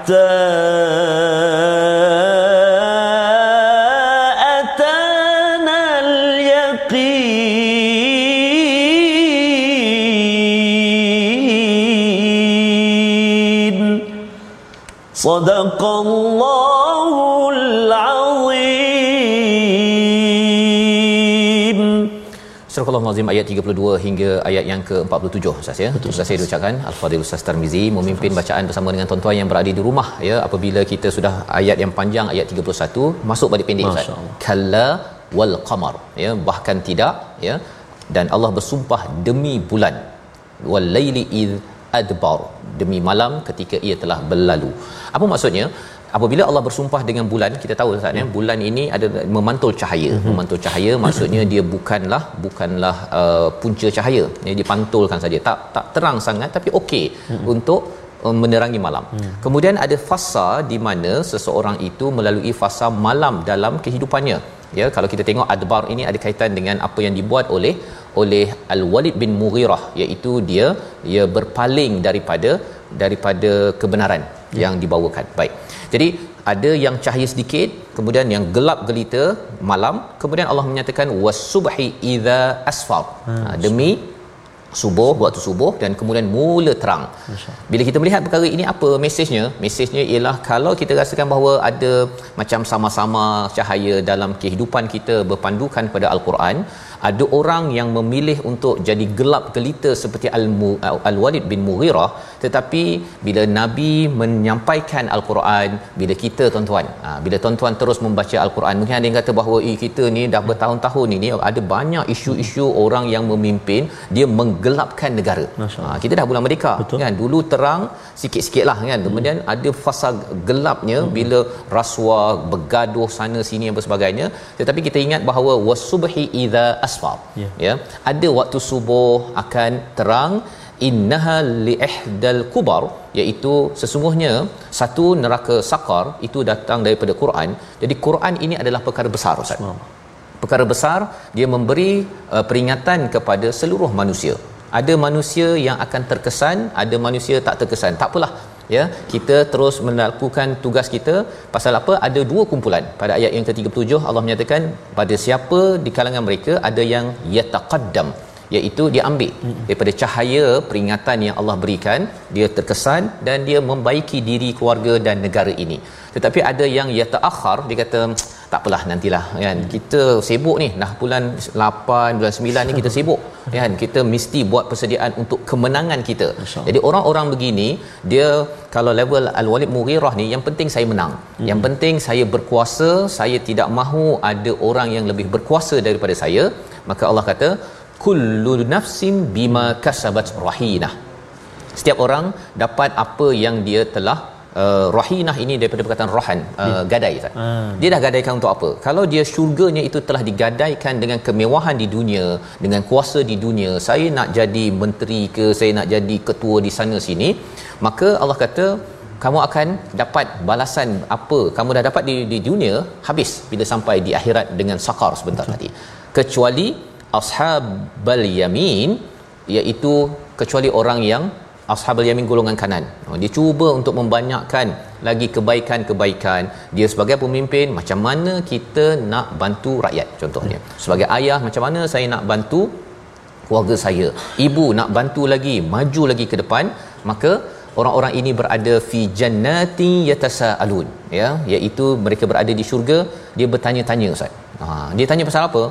[0.05, 0.27] حتى
[23.16, 25.90] Al-Azim ayat 32 hingga ayat yang ke-47 Ustaz ya.
[25.96, 29.84] Betul Ustaz saya ucapkan Al-Fadhil Ustaz Tarmizi memimpin bacaan bersama dengan tuan-tuan yang berada di
[29.88, 34.10] rumah ya apabila kita sudah ayat yang panjang ayat 31 masuk balik pendek Ustaz.
[34.46, 34.88] Kalla
[35.38, 37.16] wal qamar ya bahkan tidak
[37.48, 37.56] ya
[38.18, 39.96] dan Allah bersumpah demi bulan
[40.74, 41.54] wal laili id
[42.00, 42.40] adbar
[42.80, 44.72] demi malam ketika ia telah berlalu.
[45.16, 45.66] Apa maksudnya?
[46.18, 50.12] Apabila Allah bersumpah dengan bulan, kita tahu Ustaz ya, bulan ini ada memantul cahaya.
[50.16, 50.28] Mhm.
[50.30, 54.24] Memantul cahaya maksudnya dia bukanlah bukanlah uh, punca cahaya.
[54.46, 55.40] Dia dipantulkan saja.
[55.48, 57.44] Tak tak terang sangat tapi okey Mhm.
[57.54, 57.82] untuk
[58.26, 59.06] uh, menerangi malam.
[59.46, 64.40] Kemudian ada fasa di mana seseorang itu melalui fasa malam dalam kehidupannya.
[64.80, 67.74] Ya, kalau kita tengok adbar ini ada kaitan dengan apa yang dibuat oleh
[68.22, 70.68] oleh Al-Walid bin Mughirah iaitu dia
[71.14, 72.52] ia berpaling daripada
[73.02, 73.52] daripada
[73.82, 74.24] kebenaran
[74.64, 75.26] yang dibawakan.
[75.40, 75.54] Baik.
[75.94, 76.08] Jadi
[76.54, 79.24] ada yang cahaya sedikit, kemudian yang gelap gelita
[79.72, 82.40] malam, kemudian Allah menyatakan wasubhi idza
[82.72, 83.06] asfar.
[83.30, 83.90] Ha, demi
[84.82, 87.04] subuh waktu subuh dan kemudian mula terang.
[87.72, 89.44] Bila kita melihat perkara ini apa mesejnya?
[89.64, 91.94] Mesejnya ialah kalau kita rasakan bahawa ada
[92.40, 93.24] macam sama-sama
[93.58, 96.58] cahaya dalam kehidupan kita berpandukan pada al-Quran,
[97.10, 102.10] ada orang yang memilih untuk jadi gelap gelita seperti Al- Al-Walid bin Mughirah
[102.46, 102.84] tetapi
[103.28, 105.70] bila Nabi menyampaikan Al-Quran
[106.02, 109.78] bila kita tuan-tuan ha, bila tuan-tuan terus membaca Al-Quran mungkin ada yang kata bahawa eh,
[109.84, 113.84] kita ni dah bertahun-tahun ini ada banyak isu-isu orang yang memimpin
[114.16, 115.46] dia menggelapkan negara.
[115.84, 117.00] Ha, kita dah bulan merdeka Betul.
[117.04, 117.14] kan?
[117.22, 117.82] Dulu terang
[118.22, 120.10] sikit-sikit lah kan kemudian ada fasa
[120.50, 121.40] gelapnya bila
[121.78, 124.28] rasuah bergaduh sana sini dan sebagainya.
[124.60, 127.18] Tetapi kita ingat bahawa wasubhi idza asfar.
[127.44, 127.50] Ya.
[127.68, 127.74] ya.
[128.12, 130.34] Ada waktu subuh akan terang
[130.90, 131.36] innaha
[131.66, 132.84] li ihdal kubar
[133.20, 134.32] iaitu sesungguhnya
[134.80, 137.50] satu neraka sakar itu datang daripada Quran.
[137.82, 139.62] Jadi Quran ini adalah perkara besar ustaz.
[140.44, 141.00] Perkara besar
[141.38, 141.92] dia memberi
[142.36, 144.36] uh, peringatan kepada seluruh manusia.
[144.80, 147.96] Ada manusia yang akan terkesan ada manusia tak terkesan.
[148.02, 148.32] Tak apalah
[148.76, 148.84] ya.
[149.14, 151.16] Kita terus melakukan tugas kita.
[151.56, 151.96] Pasal apa?
[152.08, 152.84] Ada dua kumpulan.
[153.02, 154.62] Pada ayat yang ke-37 Allah menyatakan
[155.00, 157.08] pada siapa di kalangan mereka ada yang
[157.38, 158.10] yataqaddam
[158.56, 159.32] iaitu dia ambil.
[159.68, 162.02] Daripada cahaya peringatan yang Allah berikan
[162.38, 165.80] dia terkesan dan dia membaiki diri keluarga dan negara ini.
[166.16, 168.02] Tetapi ada yang yataakhir dia kata
[168.52, 169.58] tak apalah nantilah kan.
[169.74, 173.20] Kita sibuk ni dah bulan 8 bulan 9 ni kita sibuk
[173.56, 173.72] kan.
[173.82, 176.28] Kita mesti buat persediaan untuk kemenangan kita.
[176.68, 177.68] Jadi orang-orang begini
[178.12, 178.30] dia
[178.76, 181.14] kalau level al-walid mughirah ni yang penting saya menang.
[181.16, 181.48] Hmm.
[181.50, 186.46] yang penting saya berkuasa saya tidak mahu ada orang yang lebih berkuasa daripada saya.
[186.90, 187.50] Maka Allah kata
[188.04, 190.94] kullu nafsin bima kasabat rahinah
[191.80, 192.26] setiap orang
[192.64, 194.18] dapat apa yang dia telah
[194.62, 197.34] uh, rahinah ini daripada perkataan rahan uh, gadai Ustaz.
[197.44, 197.70] Ah.
[197.82, 198.70] Dia dah gadaikan untuk apa?
[198.88, 202.26] Kalau dia syurganya itu telah digadaikan dengan kemewahan di dunia,
[202.66, 207.00] dengan kuasa di dunia, saya nak jadi menteri ke, saya nak jadi ketua di sana
[207.08, 207.30] sini,
[207.88, 208.68] maka Allah kata
[209.24, 209.68] kamu akan
[210.02, 212.74] dapat balasan apa kamu dah dapat di, di dunia
[213.08, 215.70] habis bila sampai di akhirat dengan sakar sebentar tadi
[216.18, 216.68] kecuali
[217.20, 219.00] ashabal yamin
[219.56, 219.94] iaitu
[220.40, 221.24] kecuali orang yang
[221.74, 222.84] ashabul yamin golongan kanan.
[223.10, 224.68] Oh, dia cuba untuk membanyakkan
[225.08, 226.42] lagi kebaikan-kebaikan.
[226.78, 230.60] Dia sebagai pemimpin macam mana kita nak bantu rakyat contohnya.
[230.84, 232.62] Sebagai ayah macam mana saya nak bantu
[233.48, 234.08] keluarga saya?
[234.48, 236.68] Ibu nak bantu lagi maju lagi ke depan
[237.10, 237.32] maka
[237.80, 240.88] orang-orang ini berada fi jannati yatasaalun
[241.20, 241.30] ya.
[241.54, 243.00] Iaitu mereka berada di syurga
[243.38, 244.34] dia bertanya-tanya ustaz.
[244.62, 245.64] Ha dia tanya pasal apa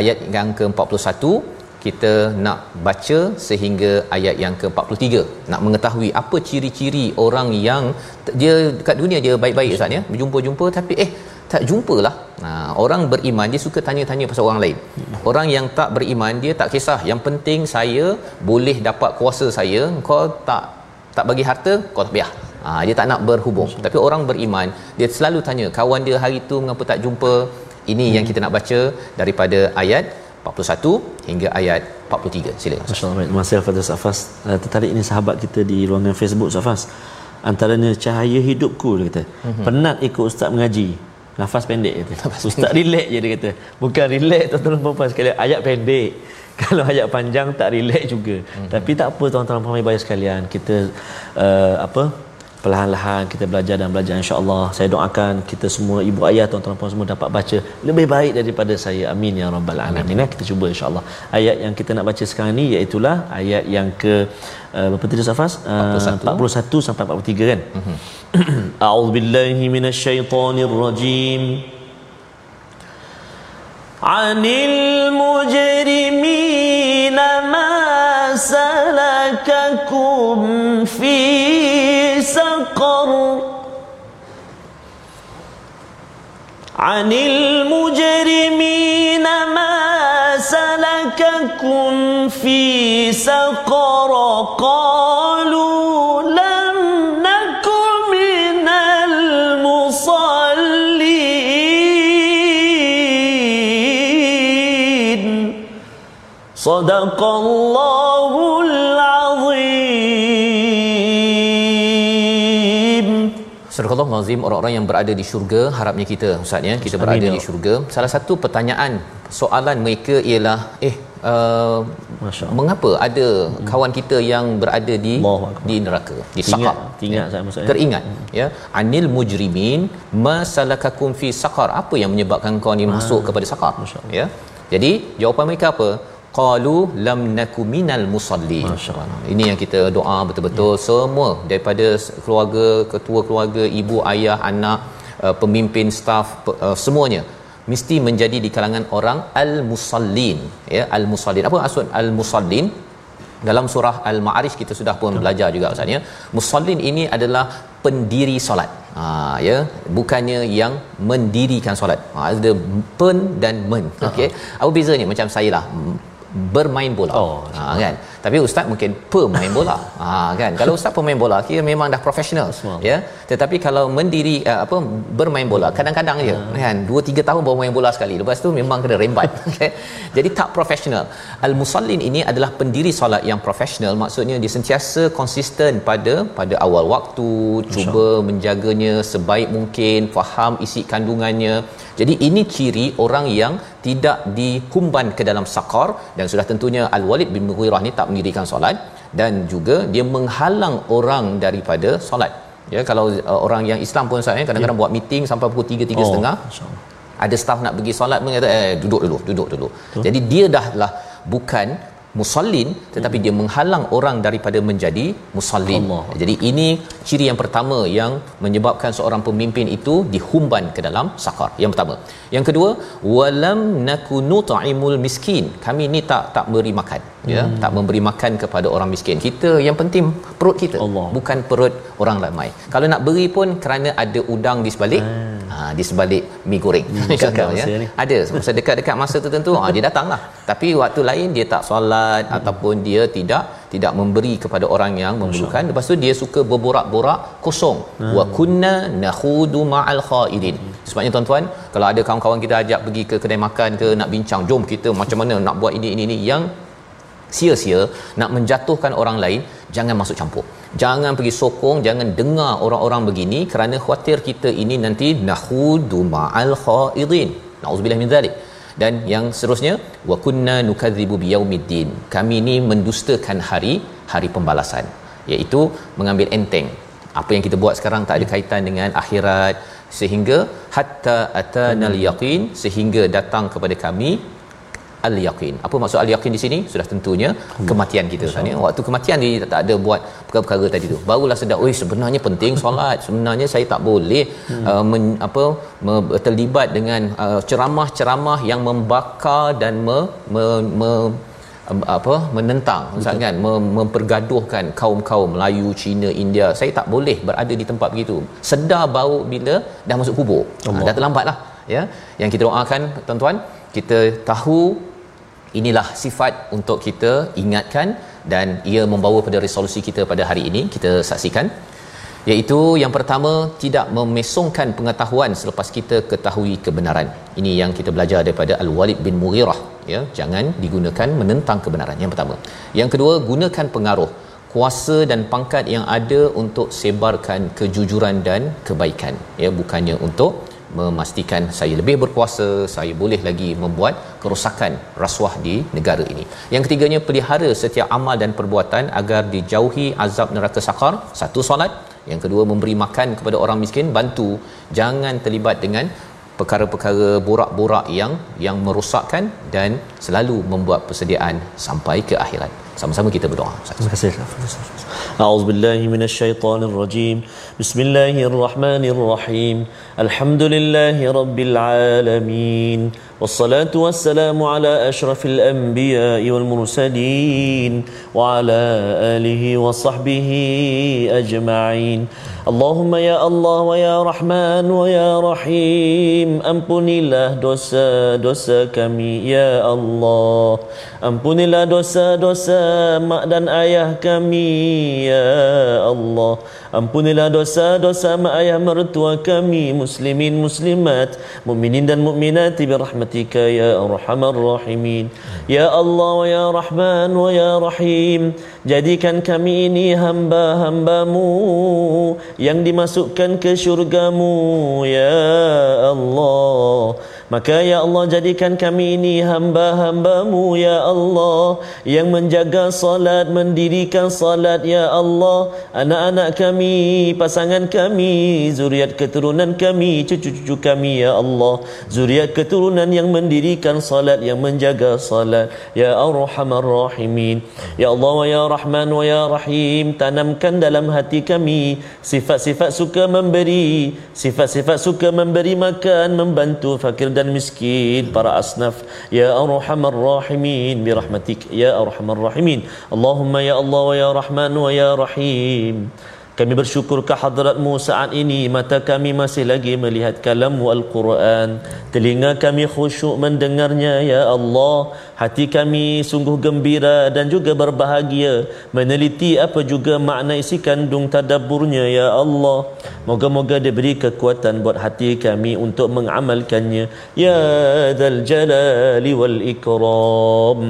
[0.00, 1.24] ayat yang ke-41
[1.84, 2.12] kita
[2.44, 5.06] nak baca sehingga ayat yang ke-43
[5.52, 7.84] nak mengetahui apa ciri-ciri orang yang
[8.40, 11.10] dia dekat dunia dia baik-baik ustaz ya berjumpa-jumpa tapi eh
[11.52, 12.14] tak jumpalah.
[12.44, 12.50] Ha,
[12.84, 14.76] orang beriman dia suka tanya-tanya pasal orang lain.
[15.30, 17.00] Orang yang tak beriman dia tak kisah.
[17.10, 18.06] Yang penting saya
[18.50, 20.64] boleh dapat kuasa saya, kau tak
[21.16, 22.30] tak bagi harta, kau tak payah.
[22.66, 23.70] Ha, dia tak nak berhubung.
[23.84, 24.68] Tapi orang beriman
[24.98, 27.32] dia selalu tanya kawan dia hari tu mengapa tak jumpa.
[27.92, 28.14] Ini hmm.
[28.16, 28.78] yang kita nak baca
[29.20, 30.04] daripada ayat
[30.46, 32.62] 41 hingga ayat 43.
[32.62, 32.86] Silakan.
[32.90, 33.34] Masya-Allah.
[33.38, 36.86] Masih Fadil Safas uh, tertarik ini sahabat kita di ruangan Facebook Safas.
[37.50, 39.22] Antaranya cahaya hidupku dia kata.
[39.26, 39.64] Mm-hmm.
[39.66, 40.88] Penat ikut ustaz mengaji.
[41.40, 42.14] Nafas pendek kata.
[42.22, 43.50] Nafas ustaz relax je dia kata.
[43.82, 46.10] Bukan relax tuan-tuan puan sekali ayat pendek.
[46.62, 48.36] Kalau ayat panjang tak relax juga.
[48.40, 48.68] Mm-hmm.
[48.72, 50.40] Tapi tak apa tuan-tuan puan bayar sekalian.
[50.54, 50.76] Kita
[51.36, 52.25] uh, apa?
[52.66, 54.64] Perlahan-lahan kita belajar dan belajar insya-Allah.
[54.76, 57.58] Saya doakan kita semua ibu ayah tuan-tuan puan semua dapat baca
[57.88, 59.04] lebih baik daripada saya.
[59.14, 60.22] Amin ya rabbal alamin.
[60.22, 61.02] Ya, kita cuba insya-Allah.
[61.38, 62.98] Ayat yang kita nak baca sekarang ni iaitu
[63.38, 64.14] ayat yang ke
[64.78, 65.52] uh, berapa tadi Safas?
[65.62, 66.26] Uh, 41.
[66.26, 67.60] 41 sampai 43 kan?
[67.78, 67.96] Mhm.
[68.86, 71.42] A'udzubillahi minasyaitonirrajim.
[74.02, 74.76] Anil
[75.20, 77.16] mujrimin
[77.52, 77.70] ma
[78.50, 80.40] salakakum
[80.98, 81.55] fi
[86.78, 88.66] عن المجرمين
[89.54, 94.12] ما سلككم في سقر
[94.58, 96.76] قالوا لم
[97.22, 97.66] نك
[98.12, 99.86] من المصلين.
[106.56, 107.95] صدق الله
[113.76, 117.34] Surah Nazim orang-orang yang berada di syurga harapnya kita ustaz ya kita berada Amin.
[117.34, 117.74] di ya syurga.
[117.94, 118.92] Salah satu pertanyaan
[119.38, 120.58] soalan mereka ialah
[120.88, 120.94] eh
[121.32, 121.80] uh,
[122.58, 123.66] mengapa ada hmm.
[123.70, 125.14] kawan kita yang berada di
[125.68, 126.76] di neraka di saqar
[127.08, 127.42] ingat saya.
[127.46, 128.24] Maksudnya teringat hmm.
[128.40, 128.46] ya.
[128.80, 129.82] Anil mujrimin
[130.28, 133.26] masalakakum fi saqar apa yang menyebabkan kau ni masuk ah.
[133.28, 133.74] kepada saqar
[134.20, 134.26] ya?
[134.72, 135.88] Jadi jawapan mereka apa
[136.36, 136.76] qalu
[137.06, 138.60] lam naku minal musalli
[139.32, 140.82] ini yang kita doa betul-betul ya.
[140.86, 141.86] semua daripada
[142.24, 144.80] keluarga ketua keluarga ibu ayah anak
[145.26, 146.28] uh, pemimpin staf
[146.66, 147.22] uh, semuanya
[147.72, 150.40] mesti menjadi di kalangan orang al musallin
[150.78, 152.68] ya al musallin apa maksud al musallin
[153.48, 155.20] dalam surah al ma'arij kita sudah pun ya.
[155.22, 156.00] belajar juga ustaz ya.
[156.36, 157.44] Musallin ini adalah
[157.84, 158.70] pendiri solat.
[158.98, 159.04] Ha
[159.46, 159.56] ya.
[159.98, 160.72] Bukannya yang
[161.10, 162.00] mendirikan solat.
[162.16, 162.52] Ha, ada
[163.00, 163.86] pen dan men.
[164.08, 164.28] Okey.
[164.60, 165.06] Apa bezanya?
[165.12, 165.64] Macam saya lah
[166.36, 167.12] bermain bola.
[167.16, 167.96] Oh, ha, kan.
[168.26, 169.76] Tapi ustaz mungkin pemain bola.
[170.02, 170.08] Ha
[170.40, 170.52] kan.
[170.60, 172.48] Kalau ustaz pemain bola kira memang dah profesional.
[172.88, 172.96] Ya.
[173.30, 174.76] Tetapi kalau mendiri uh, apa
[175.18, 176.56] bermain bola kadang-kadang je hmm.
[176.64, 178.14] kan 2 3 tahun baru main bola sekali.
[178.22, 179.30] Lepas tu memang kena rembat.
[179.50, 179.70] okay.
[180.16, 181.04] Jadi tak profesional.
[181.48, 183.94] Al-musallin ini adalah pendiri solat yang profesional.
[184.02, 187.30] Maksudnya dia sentiasa konsisten pada pada awal waktu,
[187.74, 191.54] cuba menjaganya sebaik mungkin, faham isi kandungannya.
[192.00, 193.54] Jadi ini ciri orang yang
[193.86, 198.76] tidak dihumban ke dalam sakar dan sudah tentunya Al-Walid bin Mughirah ni tak mendirikan solat
[199.20, 202.32] dan juga dia menghalang orang daripada solat.
[202.74, 204.82] Ya kalau uh, orang yang Islam pun saya kadang-kadang ya.
[204.82, 206.72] buat meeting sampai pukul 3 3.30 oh,
[207.24, 209.68] ada staff nak pergi solat pun kata eh duduk dulu duduk dulu.
[209.74, 210.02] Betul.
[210.06, 210.90] Jadi dia dah lah
[211.34, 211.68] bukan
[212.18, 213.24] musallin tetapi hmm.
[213.24, 215.06] dia menghalang orang daripada menjadi
[215.36, 215.84] musallin.
[215.86, 216.04] Allah.
[216.20, 216.68] Jadi ini
[217.08, 218.12] ciri yang pertama yang
[218.44, 221.50] menyebabkan seorang pemimpin itu dihumban ke dalam sakar.
[221.62, 221.94] Yang pertama.
[222.36, 222.70] Yang kedua,
[223.14, 225.46] walam nakunu ta'imul miskin.
[225.66, 227.02] Kami ni tak tak beri makan,
[227.34, 227.58] ya, hmm.
[227.62, 229.18] tak memberi makan kepada orang miskin.
[229.26, 230.04] Kita yang penting
[230.40, 231.06] perut kita, Allah.
[231.16, 232.48] bukan perut orang ramai.
[232.74, 235.38] Kalau nak beri pun kerana ada udang di sebalik hmm.
[235.52, 236.86] ha, di sebalik mi goreng.
[236.86, 237.10] Hmm,
[237.60, 237.66] ya.
[238.04, 240.20] Ada masa dekat-dekat masa tertentu, ha, dia datanglah.
[240.50, 242.36] Tapi waktu lain dia tak solat hmm.
[242.38, 247.78] ataupun dia tidak tidak memberi kepada orang yang memerlukan lepas tu dia suka berborak-borak kosong
[248.00, 248.12] hmm.
[248.16, 250.74] wa kunna nakhudu ma'al khaidin hmm.
[250.88, 254.62] sebabnya tuan-tuan kalau ada kawan-kawan kita ajak pergi ke kedai makan ke nak bincang jom
[254.72, 256.44] kita macam mana nak buat ini ini ini yang
[257.36, 257.80] sia-sia
[258.20, 259.40] nak menjatuhkan orang lain
[259.76, 260.44] jangan masuk campur.
[260.82, 267.30] Jangan pergi sokong jangan dengar orang-orang begini kerana khuatir kita ini nanti nakhudu ma'al khaidin.
[267.62, 268.34] Nauzubillah min zalik.
[268.80, 269.74] Dan yang seterusnya
[270.10, 273.74] wa kunna nukadzibu biyaumiddin kami ni mendustakan hari
[274.12, 274.84] hari pembalasan
[275.32, 275.60] iaitu
[275.98, 276.68] mengambil enteng.
[277.20, 279.56] Apa yang kita buat sekarang tak ada kaitan dengan akhirat.
[279.98, 280.38] Sehingga
[280.76, 284.10] hatta atanal yaqin sehingga datang kepada kami
[285.08, 285.54] al yaqin.
[285.66, 286.58] Apa maksud al yaqin di sini?
[286.72, 287.30] Sudah tentunya
[287.70, 288.54] kematian kita ya.
[288.64, 290.98] Waktu kematian ni tak ada buat perkara-perkara tadi tu.
[291.10, 292.98] Barulah sedar, "Oi, sebenarnya penting solat.
[293.06, 294.64] Sebenarnya saya tak boleh hmm.
[294.72, 295.44] uh, men, apa
[295.86, 295.94] me,
[296.26, 299.98] terlibat dengan uh, ceramah-ceramah yang membakar dan me,
[300.34, 300.44] me,
[300.80, 300.92] me
[301.94, 303.34] apa menentang Ustaz kan
[303.78, 306.48] mempergaduhkan kaum-kaum Melayu, Cina, India.
[306.58, 308.16] Saya tak boleh berada di tempat begitu.
[308.50, 309.54] Sedar bau bila
[309.88, 310.42] dah masuk kubur.
[310.66, 311.36] Ha, dah terlambatlah
[311.74, 311.82] ya.
[312.20, 313.36] Yang kita doakan tuan-tuan,
[313.76, 313.98] kita
[314.30, 314.58] tahu
[315.60, 317.88] inilah sifat untuk kita ingatkan
[318.32, 321.48] dan ia membawa pada resolusi kita pada hari ini kita saksikan.
[322.30, 323.32] Iaitu yang pertama
[323.62, 327.08] tidak memesongkan pengetahuan selepas kita ketahui kebenaran.
[327.40, 329.58] Ini yang kita belajar daripada Al-Walid bin Mughirah
[329.92, 330.00] ya.
[330.18, 332.34] Jangan digunakan menentang kebenaran yang pertama.
[332.80, 334.10] Yang kedua gunakan pengaruh
[334.54, 339.50] kuasa dan pangkat yang ada untuk sebarkan kejujuran dan kebaikan ya.
[339.60, 340.32] Bukannya untuk
[340.78, 344.72] memastikan saya lebih berkuasa saya boleh lagi membuat kerosakan
[345.02, 346.24] rasuah di negara ini.
[346.54, 350.94] Yang ketiganya pelihara setiap amal dan perbuatan agar dijauhi azab neraka sakar.
[351.20, 351.72] Satu solat.
[352.10, 353.88] Yang kedua memberi makan kepada orang miskin.
[353.96, 354.28] Bantu
[354.78, 355.86] jangan terlibat dengan
[356.38, 358.12] perkara-perkara borak-borak yang
[358.46, 364.12] yang merosakkan dan selalu membuat persediaan sampai ke akhirat sama-sama kita berdoa terima kasih
[365.16, 367.16] a'udzubillahi minasyaitonirrajim
[367.60, 369.56] bismillahirrahmanirrahim
[370.04, 377.72] alhamdulillahi rabbil alamin والصلاة والسلام على أشرف الأنبياء والمرسلين
[378.14, 378.62] وعلى
[379.16, 380.28] آله وصحبه
[381.12, 382.00] أجمعين
[382.48, 390.58] اللهم يا الله ويا رحمن ويا رحيم أمبني الله دوسا دوسا كمي يا الله
[391.04, 392.65] أمبني الله دوسا دوسا
[393.02, 395.26] mak dan ayah kami ya
[395.90, 396.34] Allah
[396.76, 401.16] Ampunilah dosa-dosa mak ayah mertua kami muslimin muslimat
[401.48, 405.08] mukminin dan mukminat bi rahmatika ya arhamar rahimin.
[405.48, 408.36] Ya Allah wa ya Rahman wa ya Rahim
[408.68, 411.32] jadikan kami ini hamba-hambamu
[412.36, 415.16] yang dimasukkan ke syurgamu ya
[415.96, 417.00] Allah.
[417.26, 424.86] Maka ya Allah jadikan kami ini hamba-hambamu ya Allah Yang menjaga salat, mendirikan salat ya
[424.94, 425.50] Allah.
[425.74, 426.65] Anak-anak kami,
[427.20, 431.62] pasangan kami, zuriat keturunan kami, cucu-cucu kami ya Allah.
[431.92, 435.52] Zuriat keturunan yang mendirikan salat, yang menjaga salat.
[435.72, 437.38] Ya Ar-Rahman Rahimin.
[437.76, 443.92] Ya Allah wa ya Rahman wa ya Rahim Tanamkan dalam hati kami Sifat-sifat suka memberi
[444.16, 448.80] Sifat-sifat suka memberi makan, membantu fakir dan miskin para asnaf.
[449.12, 452.64] Ya arhamar rahimin bi rahmatik ya arhamar rahimin.
[452.88, 455.92] Allahumma ya Allah wa ya Rahman wa ya Rahim
[456.36, 458.44] kami bersyukur kehadratmu saat ini.
[458.52, 461.64] Mata kami masih lagi melihat kalammu Al-Quran.
[461.96, 468.46] Telinga kami khusyuk mendengarnya ya Allah hati kami sungguh gembira dan juga berbahagia.
[468.76, 472.58] Meneliti apa juga makna isi kandung tadabburnya ya Allah.
[473.08, 476.84] Moga-moga diberi kekuatan buat hati kami untuk mengamalkannya.
[477.24, 477.38] Ya
[477.98, 480.60] dzal jalali wal ikram.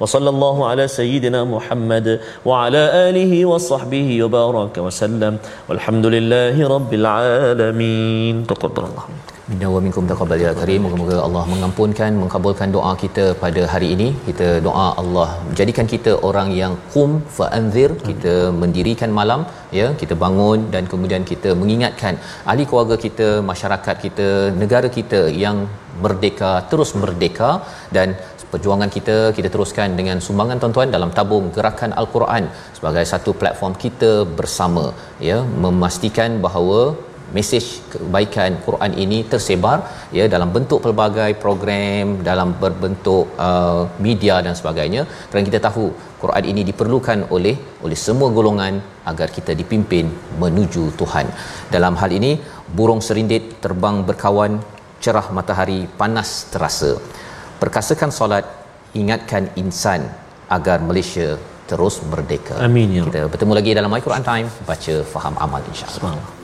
[0.00, 2.06] Wa sallallahu ala sayyidina Muhammad
[2.48, 5.36] wa ala alihi wa sahbihi wa baraka wa sallam.
[5.68, 8.48] Walhamdulillahi rabbil alamin.
[8.48, 10.80] Taqabbalallahu Minna wa minkum taqabbal ya karim.
[10.86, 14.08] Moga-moga Allah mengampunkan, mengabulkan doa kita pada hari ini.
[14.26, 15.28] Kita doa Allah
[15.60, 19.40] jadikan kita orang yang qum fa anzir, kita mendirikan malam
[19.78, 22.14] ya, kita bangun dan kemudian kita mengingatkan
[22.52, 24.28] ahli keluarga kita, masyarakat kita,
[24.62, 25.58] negara kita yang
[26.04, 27.50] merdeka terus merdeka
[27.96, 28.08] dan
[28.52, 32.44] perjuangan kita kita teruskan dengan sumbangan tuan-tuan dalam tabung gerakan al-Quran
[32.78, 34.84] sebagai satu platform kita bersama
[35.28, 36.80] ya memastikan bahawa
[37.36, 39.78] mesej kebaikan Quran ini tersebar
[40.18, 45.84] ya dalam bentuk pelbagai program dalam berbentuk uh, media dan sebagainya kerana kita tahu
[46.22, 47.54] Quran ini diperlukan oleh
[47.84, 48.74] oleh semua golongan
[49.10, 50.08] agar kita dipimpin
[50.42, 51.28] menuju Tuhan
[51.76, 52.32] dalam hal ini
[52.78, 54.54] burung serindit terbang berkawan
[55.04, 56.92] cerah matahari panas terasa
[57.62, 58.44] perkasakan solat
[59.02, 60.02] ingatkan insan
[60.56, 61.28] agar Malaysia
[61.70, 62.58] terus merdeka.
[62.66, 63.06] Amin ya.
[63.06, 66.39] Kita bertemu lagi dalam My Quran Time baca faham amal insya-Allah.